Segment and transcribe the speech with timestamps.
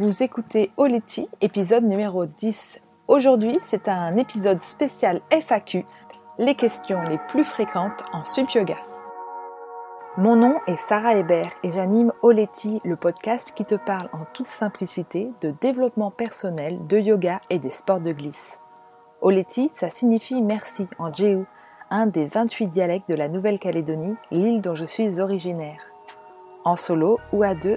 [0.00, 2.80] Vous écoutez Oleti, épisode numéro 10.
[3.06, 5.84] Aujourd'hui, c'est un épisode spécial FAQ,
[6.38, 8.78] les questions les plus fréquentes en sup yoga.
[10.16, 14.46] Mon nom est Sarah Hébert et j'anime Oleti, le podcast qui te parle en toute
[14.46, 18.58] simplicité de développement personnel, de yoga et des sports de glisse.
[19.20, 21.44] Oleti, ça signifie merci en Jéhu,
[21.90, 25.82] un des 28 dialectes de la Nouvelle-Calédonie, l'île dont je suis originaire.
[26.64, 27.76] En solo ou à deux,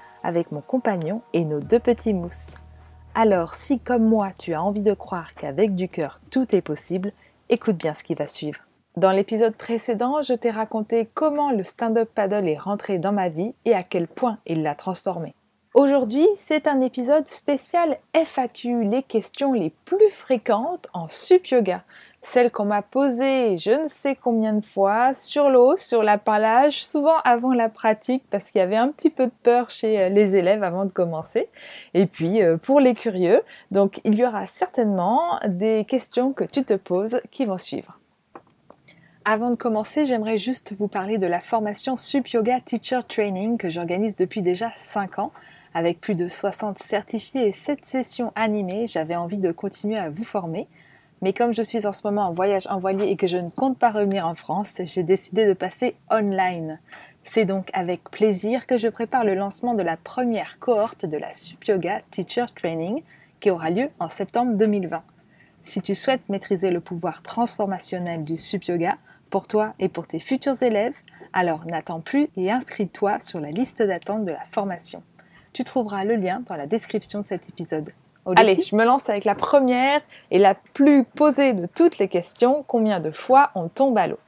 [0.23, 2.53] avec mon compagnon et nos deux petits mousses.
[3.13, 7.11] Alors si comme moi tu as envie de croire qu'avec du cœur tout est possible,
[7.49, 8.61] écoute bien ce qui va suivre.
[8.97, 13.53] Dans l'épisode précédent, je t'ai raconté comment le stand-up paddle est rentré dans ma vie
[13.63, 15.33] et à quel point il l'a transformé.
[15.73, 21.83] Aujourd'hui, c'est un épisode spécial FAQ, les questions les plus fréquentes en sup yoga
[22.21, 26.85] celle qu'on m'a posée je ne sais combien de fois sur l'eau, sur la palage,
[26.85, 30.09] souvent avant la pratique parce qu'il y avait un petit peu de peur chez euh,
[30.09, 31.49] les élèves avant de commencer.
[31.93, 36.63] Et puis euh, pour les curieux, donc il y aura certainement des questions que tu
[36.63, 37.97] te poses qui vont suivre.
[39.23, 43.69] Avant de commencer, j'aimerais juste vous parler de la formation Sup Yoga Teacher Training que
[43.69, 45.31] j'organise depuis déjà 5 ans.
[45.73, 50.25] Avec plus de 60 certifiés et 7 sessions animées, j'avais envie de continuer à vous
[50.25, 50.67] former.
[51.21, 53.49] Mais comme je suis en ce moment en voyage en voilier et que je ne
[53.49, 56.79] compte pas revenir en France, j'ai décidé de passer online.
[57.23, 61.33] C'est donc avec plaisir que je prépare le lancement de la première cohorte de la
[61.33, 63.03] Sup Yoga Teacher Training
[63.39, 65.03] qui aura lieu en septembre 2020.
[65.63, 68.97] Si tu souhaites maîtriser le pouvoir transformationnel du Sup Yoga
[69.29, 70.95] pour toi et pour tes futurs élèves,
[71.33, 75.03] alors n'attends plus et inscris-toi sur la liste d'attente de la formation.
[75.53, 77.91] Tu trouveras le lien dans la description de cet épisode.
[78.35, 82.63] Allez, je me lance avec la première et la plus posée de toutes les questions.
[82.67, 84.19] Combien de fois on tombe à l'eau?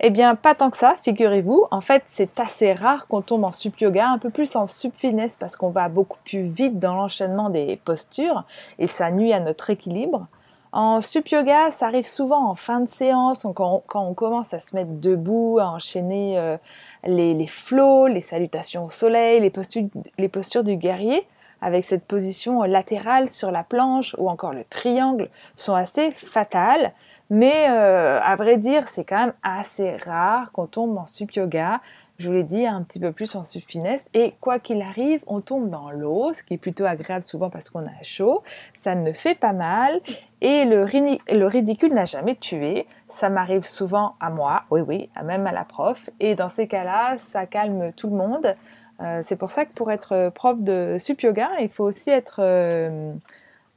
[0.00, 1.66] Eh bien, pas tant que ça, figurez-vous.
[1.70, 4.94] En fait, c'est assez rare qu'on tombe en sup yoga, un peu plus en sup
[4.96, 8.44] finesse parce qu'on va beaucoup plus vite dans l'enchaînement des postures
[8.78, 10.26] et ça nuit à notre équilibre.
[10.72, 14.74] En sup yoga, ça arrive souvent en fin de séance, quand on, commence à se
[14.74, 16.56] mettre debout, à enchaîner euh,
[17.04, 19.88] les, les flots, les salutations au soleil, les postures,
[20.18, 21.26] les postures du guerrier
[21.60, 26.92] avec cette position latérale sur la planche ou encore le triangle sont assez fatales.
[27.28, 31.80] Mais euh, à vrai dire, c'est quand même assez rare qu'on tombe en sup yoga.
[32.20, 34.10] Je vous l'ai dit, un petit peu plus en finesse.
[34.12, 37.70] Et quoi qu'il arrive, on tombe dans l'eau, ce qui est plutôt agréable souvent parce
[37.70, 38.42] qu'on a chaud.
[38.74, 40.00] Ça ne fait pas mal.
[40.42, 42.86] Et le, le ridicule n'a jamais tué.
[43.08, 46.10] Ça m'arrive souvent à moi, oui, oui, même à la prof.
[46.20, 48.54] Et dans ces cas-là, ça calme tout le monde.
[49.00, 52.10] Euh, c'est pour ça que pour être euh, prof de sup yoga, il faut aussi
[52.10, 53.14] être euh,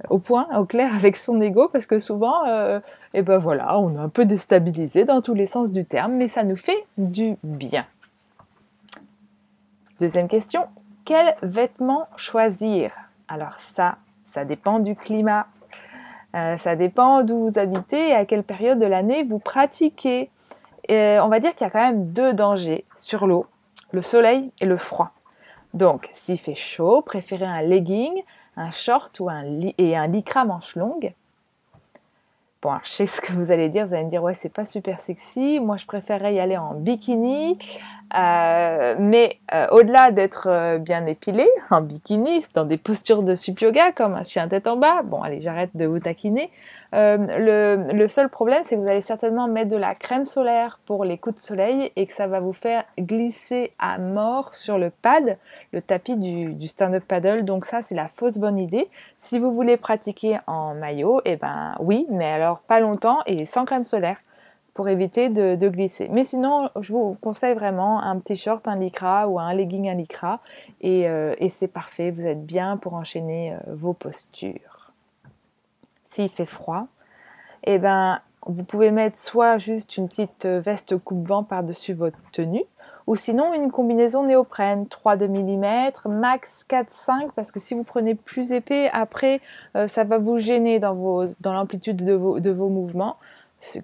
[0.09, 2.43] au point, au clair avec son ego, parce que souvent,
[3.13, 6.27] eh ben voilà, on est un peu déstabilisé dans tous les sens du terme, mais
[6.27, 7.85] ça nous fait du bien.
[9.99, 10.65] Deuxième question,
[11.05, 12.91] quels vêtements choisir?
[13.27, 15.47] Alors ça, ça dépend du climat,
[16.33, 20.29] ça dépend d'où vous habitez et à quelle période de l'année vous pratiquez.
[20.89, 23.45] on va dire qu'il y a quand même deux dangers sur l'eau
[23.93, 25.11] le soleil et le froid.
[25.73, 28.23] Donc, s'il fait chaud, préférez un legging,
[28.57, 29.43] un short ou un
[29.77, 31.13] et un lycra manche longue.
[32.63, 33.85] Bon, je sais ce que vous allez dire.
[33.85, 35.59] Vous allez me dire, ouais, c'est pas super sexy.
[35.59, 37.57] Moi, je préférerais y aller en bikini.
[38.15, 43.59] Euh, mais euh, au-delà d'être euh, bien épilé, en bikini, dans des postures de sup
[43.59, 45.01] yoga, comme un chien tête en bas.
[45.03, 46.51] Bon, allez, j'arrête de vous taquiner.
[46.93, 51.05] Le, le, seul problème, c'est que vous allez certainement mettre de la crème solaire pour
[51.05, 54.91] les coups de soleil et que ça va vous faire glisser à mort sur le
[54.91, 55.37] pad,
[55.71, 57.45] le tapis du, du stand-up paddle.
[57.45, 58.87] Donc ça, c'est la fausse bonne idée.
[59.17, 63.65] Si vous voulez pratiquer en maillot, eh ben oui, mais alors pas longtemps et sans
[63.65, 64.17] crème solaire
[64.73, 66.09] pour éviter de, glisser.
[66.11, 69.93] Mais sinon, je vous conseille vraiment un petit short, un lycra ou un legging, un
[69.93, 70.39] lycra
[70.81, 72.11] et, euh, c'est parfait.
[72.11, 74.72] Vous êtes bien pour enchaîner euh, vos postures.
[76.13, 76.85] S'il fait froid,
[77.63, 82.63] eh ben, vous pouvez mettre soit juste une petite veste coupe-vent par-dessus votre tenue,
[83.07, 88.51] ou sinon une combinaison néoprène, 3 mm, max 4-5, parce que si vous prenez plus
[88.51, 89.41] épais, après,
[89.75, 93.17] euh, ça va vous gêner dans, dans l'amplitude de vos mouvements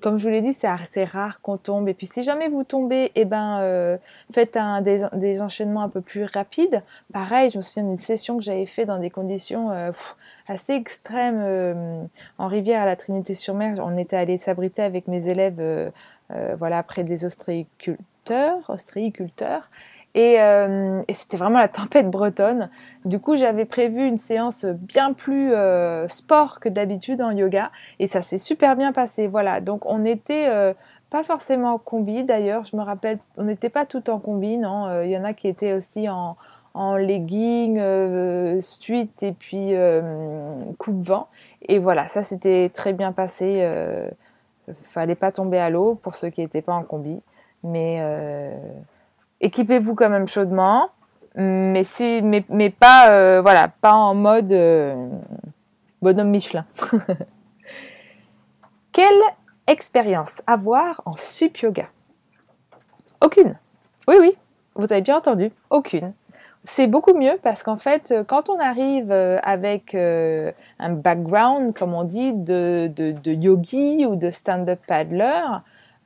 [0.01, 1.87] comme je vous l'ai dit, c'est assez rare qu'on tombe.
[1.87, 3.97] Et puis si jamais vous tombez, eh ben, euh,
[4.33, 6.83] faites un, des, enchaînements un peu plus rapides.
[7.13, 9.91] Pareil, je me souviens d'une session que j'avais fait dans des conditions euh,
[10.49, 13.75] assez extrême en rivière à la Trinité-sur-Mer.
[13.79, 15.91] On était allé s'abriter avec mes élèves
[16.57, 18.57] voilà, près des ostréiculteurs.
[18.67, 19.69] ostréiculteurs
[20.15, 20.37] et,
[21.13, 22.69] c'était vraiment la tempête bretonne.
[23.05, 25.53] Du coup, j'avais prévu une séance bien plus
[26.07, 29.27] sport que d'habitude en yoga et ça s'est super bien passé.
[29.27, 30.73] Voilà, donc on était
[31.09, 34.85] pas forcément en combi d'ailleurs, je me rappelle, on n'était pas tout en combi, non.
[34.87, 36.37] Euh, il y en a qui étaient aussi en,
[36.79, 38.61] en legging, euh,
[39.21, 41.27] et puis euh, coupe-vent.
[41.67, 43.59] Et voilà, ça s'était très bien passé.
[43.63, 44.07] Euh,
[44.85, 47.21] fallait pas tomber à l'eau pour ceux qui n'étaient pas en combi.
[47.63, 48.53] Mais euh,
[49.41, 50.89] équipez-vous quand même chaudement.
[51.35, 54.55] Mais, si, mais, mais pas, voilà, pas en mode
[56.01, 56.65] bonhomme Michelin.
[58.93, 59.13] Quel
[59.67, 61.89] expérience à voir en sup yoga?
[63.21, 63.57] Aucune.
[64.07, 64.31] Oui, oui,
[64.75, 66.13] vous avez bien entendu, aucune.
[66.65, 71.93] C'est beaucoup mieux parce qu'en fait, quand on arrive euh, avec euh, un background, comme
[71.93, 75.41] on dit, de, de yogi ou de stand-up paddler,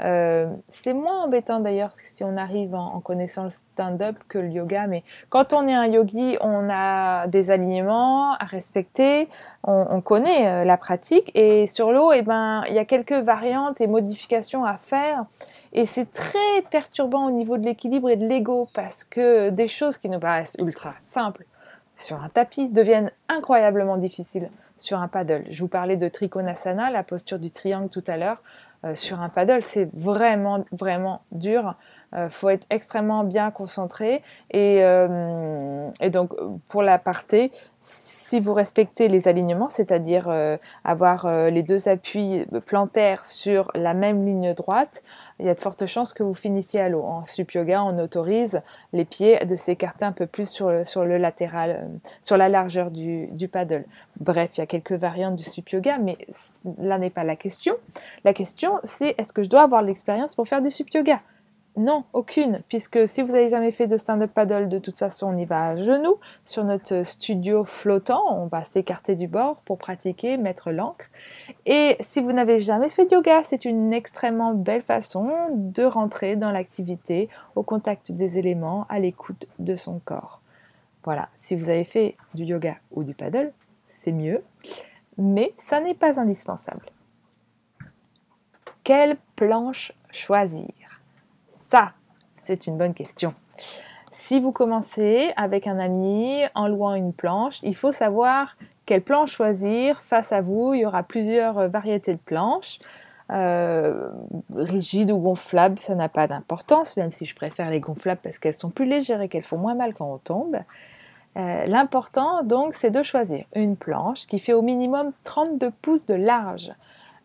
[0.04, 4.88] euh, c'est moins embêtant d'ailleurs si on arrive en, connaissant le stand-up que le yoga,
[4.88, 9.30] mais quand on est un yogi, on a des alignements à respecter,
[9.64, 13.80] on, connaît euh, la pratique, et sur l'eau, eh ben, il y a quelques variantes
[13.80, 15.26] et modifications à faire,
[15.74, 19.98] et c'est très perturbant au niveau de l'équilibre et de l'ego, parce que des choses
[19.98, 21.46] qui nous paraissent ultra simples
[21.96, 25.46] sur un tapis deviennent incroyablement difficiles sur un paddle.
[25.50, 28.38] Je vous parlais de Trikonasana, la posture du triangle tout à l'heure.
[28.86, 31.76] Euh, sur un paddle, c'est vraiment, vraiment dur.
[32.16, 34.22] Euh, faut être extrêmement bien concentré.
[34.52, 36.34] Et, euh, et, donc,
[36.68, 37.52] pour la partie,
[37.82, 40.34] si vous respectez les alignements, c'est-à-dire
[40.86, 45.04] avoir les deux appuis plantaires sur la même ligne droite,
[45.40, 47.04] il y a de fortes chances que vous finissiez à l'eau.
[47.04, 48.62] En sup yoga, on autorise
[48.94, 52.50] les pieds de s'écarter un peu plus sur le, sur le latéral, euh, sur la
[52.50, 53.84] largeur du, du, paddle.
[54.20, 56.18] Bref, il y a quelques variantes du sup yoga, mais
[56.78, 57.76] là n'est pas la question.
[58.24, 61.20] La question, c'est est-ce que je dois avoir l'expérience pour faire du sup yoga?
[61.76, 65.38] Non, aucune, puisque si vous n'avez jamais fait de stand-up paddle, de toute façon, on
[65.38, 68.22] y va à genoux sur notre studio flottant.
[68.30, 71.08] On va s'écarter du bord pour pratiquer, mettre l'encre.
[71.66, 76.36] Et si vous n'avez jamais fait de yoga, c'est une extrêmement belle façon de rentrer
[76.36, 80.42] dans l'activité au contact des éléments, à l'écoute de son corps.
[81.04, 83.52] Voilà, si vous avez fait du yoga ou du paddle,
[83.90, 84.44] c'est mieux,
[85.18, 86.86] mais ça n'est pas indispensable.
[88.84, 90.83] Quelle planche choisir?
[91.64, 91.94] Ça,
[92.36, 93.34] c'est une bonne question.
[94.12, 99.32] Si vous commencez avec un ami en louant une planche, il faut savoir quelle planche
[99.32, 100.00] choisir.
[100.02, 102.80] Face à vous, il y aura plusieurs variétés de planches.
[103.32, 104.10] Euh,
[104.54, 108.54] rigides ou gonflables, ça n'a pas d'importance, même si je préfère les gonflables parce qu'elles
[108.54, 110.58] sont plus légères et qu'elles font moins mal quand on tombe.
[111.38, 116.14] Euh, l'important donc c'est de choisir une planche qui fait au minimum 32 pouces de
[116.14, 116.72] large.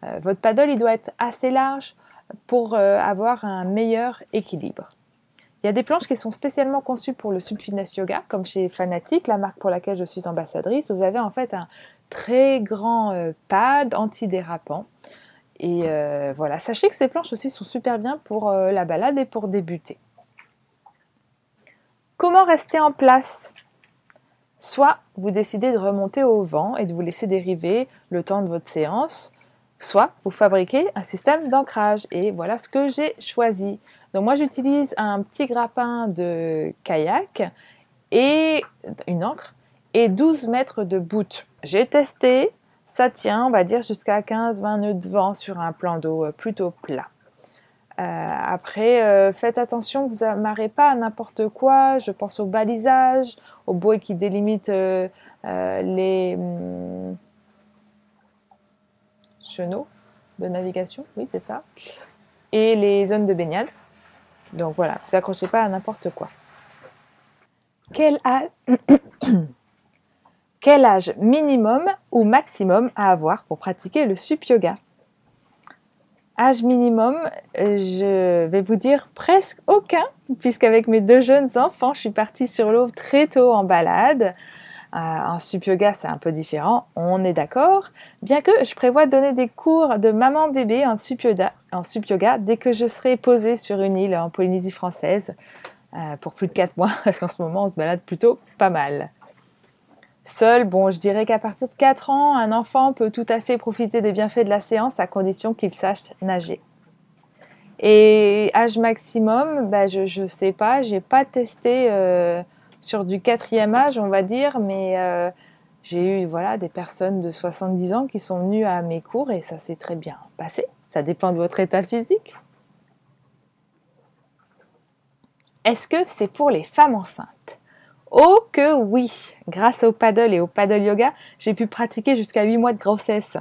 [0.05, 1.95] Euh, votre paddle il doit être assez large
[2.47, 4.89] pour euh, avoir un meilleur équilibre.
[5.63, 8.69] Il y a des planches qui sont spécialement conçues pour le Subfitness Yoga, comme chez
[8.69, 10.91] Fanatic, la marque pour laquelle je suis ambassadrice.
[10.91, 11.67] Vous avez en fait un
[12.11, 14.87] très grand euh, pad antidérapant.
[15.59, 19.25] Et euh, voilà, sachez que ces planches aussi sont super bien pour la balade et
[19.25, 19.99] pour débuter.
[22.17, 23.53] Comment rester en place?
[24.61, 28.49] Soit vous décidez de remonter au vent et de vous laisser dériver le temps de
[28.49, 29.33] votre séance,
[29.79, 32.07] soit vous fabriquez un système d'ancrage.
[32.11, 33.79] Et voilà ce que j'ai choisi.
[34.15, 37.51] Donc moi j'utilise un petit grappin de kayak
[38.11, 38.65] et
[39.07, 39.55] une encre
[39.95, 41.47] et 12 mètres de bout.
[41.63, 42.51] J'ai testé,
[42.87, 46.33] ça tient on va dire jusqu'à 15-20 nœuds de vent sur un plan d'eau euh,
[46.33, 47.09] plutôt plat.
[48.01, 51.99] Euh, après, euh, faites attention, vous n'amarrez pas à n'importe quoi.
[51.99, 57.17] Je pense au balisage, au bois qui délimite les, hum,
[59.49, 59.87] chenaux
[60.39, 61.63] de navigation, oui c'est ça,
[62.53, 63.69] et les zones de baignade.
[64.53, 66.29] Donc voilà, vous accrochez pas à n'importe quoi.
[67.93, 68.19] Quel
[70.85, 71.13] âge...
[71.17, 74.77] Minimum ou maximum à avoir pour pratiquer le sup yoga?
[76.39, 77.17] Âge minimum,
[77.57, 80.05] je vais vous dire presque aucun,
[80.39, 84.35] puisqu'avec mes deux jeunes enfants, je suis partie sur l'eau très tôt en balade.
[84.95, 87.91] Euh, en sup yoga, c'est un peu différent, on est d'accord.
[88.23, 91.83] Bien que je prévois de donner des cours de maman bébé en sup yoga, en
[91.83, 95.37] sup yoga dès que je serai posée sur une île en Polynésie française
[95.93, 98.71] euh, pour plus de 4 mois, parce qu'en ce moment on se balade plutôt pas
[98.71, 99.11] mal.
[100.25, 103.59] Seul, bon, je dirais qu'à partir de 4 ans, un enfant peut tout à fait
[103.59, 106.61] profiter des bienfaits de la séance à condition qu'il sache nager.
[107.81, 112.43] Et âge maximum, bah, je ne sais pas, j'ai pas testé euh,
[112.81, 115.31] sur du quatrième âge, on va dire, mais euh,
[115.83, 119.41] J'ai eu voilà des personnes de 70 ans qui sont venues à mes cours et
[119.43, 120.67] ça s'est très bien passé.
[120.89, 122.35] Ça dépend de votre état physique.
[125.65, 127.59] Est-ce que c'est pour les femmes enceintes?
[128.11, 129.13] Oh que oui
[129.49, 133.37] Grâce au paddle et au paddle yoga, j'ai pu pratiquer jusqu'à 8 mois de grossesse.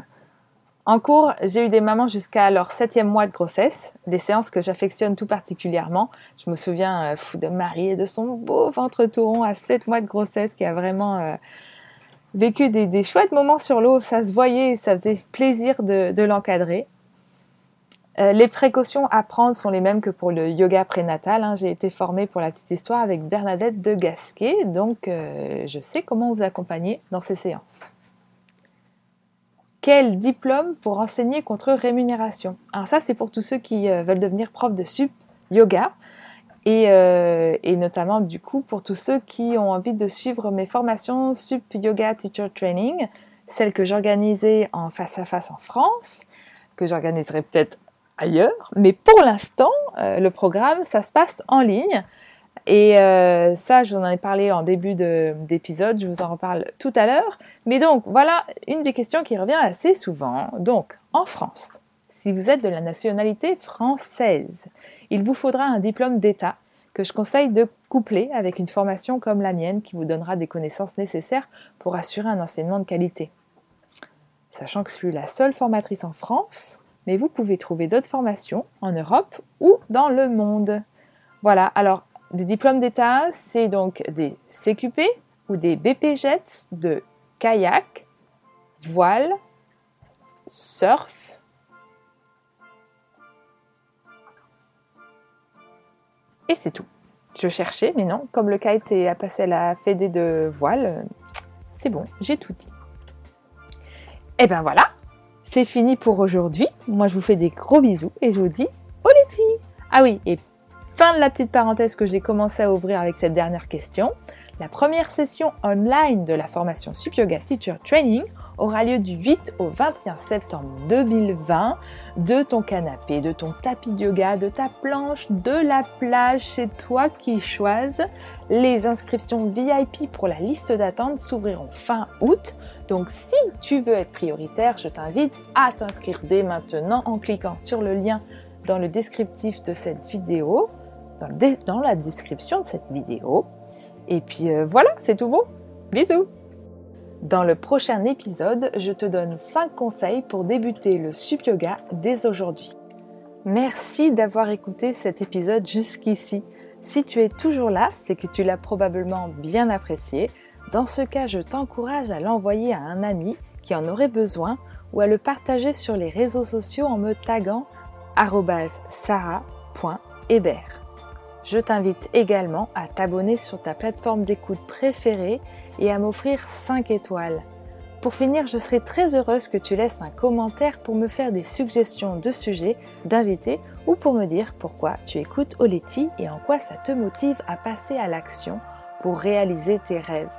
[0.87, 4.61] En cours, j'ai eu des mamans jusqu'à leur septième mois de grossesse, des séances que
[4.61, 6.09] j'affectionne tout particulièrement.
[6.37, 9.85] Je me souviens euh, de Marie et de son beau ventre tout rond à 7
[9.87, 11.35] mois de grossesse qui a vraiment euh,
[12.35, 13.99] vécu des, chouettes moments sur l'eau.
[13.99, 16.87] Ça se voyait, ça faisait plaisir de l'encadrer.
[18.19, 21.43] Euh, les précautions à prendre sont les mêmes que pour le yoga prénatal.
[21.43, 21.55] Hein.
[21.55, 26.33] J'ai été formée pour la petite histoire avec Bernadette de Gasquet, donc je sais comment
[26.33, 27.91] vous accompagner dans ces séances.
[29.87, 34.19] Quel diplôme pour enseigner contre rémunération Alors ça, c'est pour tous ceux qui euh, veulent
[34.19, 35.09] devenir prof de sup
[35.49, 35.93] yoga.
[36.65, 36.83] Et,
[37.63, 41.63] et, notamment du coup pour tous ceux qui ont envie de suivre mes formations Sup
[41.73, 43.07] Yoga Teacher Training,
[43.47, 46.23] celles que j'organisais en face à face en France,
[46.75, 47.79] que j'organiserai peut-être
[48.17, 48.73] ailleurs.
[48.75, 52.03] Mais pour l'instant, euh, le programme, ça se passe en ligne.
[52.69, 56.65] Et euh, ça, je vous en ai parlé en début d'épisode, je vous en reparle
[56.79, 57.39] tout à l'heure.
[57.65, 60.49] Mais donc, voilà une des questions qui revient assez souvent.
[60.59, 64.67] Donc, en France, si vous êtes de la nationalité française,
[65.09, 66.57] il vous faudra un diplôme d'État
[66.93, 70.47] que je conseille de coupler avec une formation comme la mienne qui vous donnera des
[70.47, 71.47] connaissances nécessaires
[71.79, 73.29] pour assurer un enseignement de qualité.
[74.51, 78.65] Sachant que je suis la seule formatrice en France, mais vous pouvez trouver d'autres formations
[78.81, 80.81] en Europe ou dans le monde.
[81.43, 85.01] Voilà, alors des diplômes d'État, c'est donc des CQP
[85.49, 87.03] ou des BPJET de
[87.39, 88.05] kayak,
[88.81, 89.31] voile,
[90.45, 91.27] surf,
[96.49, 96.85] et c'est tout.
[97.39, 101.05] Je cherchais, mais non, comme le kite est à passer la fédé de voile,
[101.71, 102.69] c'est bon, j'ai tout dit.
[104.39, 104.89] Et eh ben voilà,
[105.43, 106.67] c'est fini pour aujourd'hui.
[106.87, 108.67] Moi, je vous fais des gros bisous et je vous dis
[109.03, 109.09] au
[109.91, 110.37] Ah oui, et
[110.97, 114.13] fin de la petite parenthèse que j'ai commencé à ouvrir avec cette dernière question.
[114.59, 118.23] La première session online de la formation Sup Yoga Teacher Training
[118.57, 121.77] aura lieu du 8 au 21 septembre 2020
[122.17, 126.75] de ton canapé, de ton tapis de yoga, de ta planche, de la plage, c'est
[126.77, 128.01] toi qui choisis.
[128.49, 132.55] Les inscriptions VIP pour la liste d'attente s'ouvriront fin août.
[132.87, 137.83] Donc si tu veux être prioritaire, je t'invite à t'inscrire dès maintenant en cliquant sur
[137.83, 138.19] le lien
[138.65, 140.69] dans le descriptif de cette vidéo,
[141.65, 143.45] dans, la description de cette vidéo.
[144.07, 145.43] Et puis euh, voilà, c'est tout bon.
[145.91, 146.27] Bisous
[147.21, 152.25] Dans le prochain épisode, je te donne 5 conseils pour débuter le sup yoga dès
[152.25, 152.71] aujourd'hui.
[153.45, 156.43] Merci d'avoir écouté cet épisode jusqu'ici.
[156.81, 160.29] Si tu es toujours là, c'est que tu l'as probablement bien apprécié.
[160.71, 164.57] Dans ce cas, je t'encourage à l'envoyer à un ami qui en aurait besoin
[164.93, 167.65] ou à le partager sur les réseaux sociaux en me taguant
[168.89, 170.86] sarah.hébert.
[171.47, 175.39] Je t'invite également à t'abonner sur ta plateforme d'écoute préférée
[175.79, 177.41] et à m'offrir 5 étoiles.
[178.01, 181.45] Pour finir, je serai très heureuse que tu laisses un commentaire pour me faire des
[181.45, 182.75] suggestions de sujets,
[183.05, 187.41] d'invités ou pour me dire pourquoi tu écoutes Oleti et en quoi ça te motive
[187.47, 188.59] à passer à l'action
[189.01, 190.29] pour réaliser tes rêves.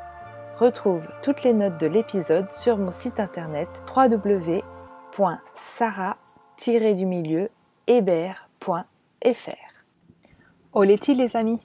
[0.58, 3.68] Retrouve toutes les notes de l'épisode sur mon site internet
[10.78, 10.78] www.sarah-hébert.fr.
[10.78, 11.58] Oletti les amis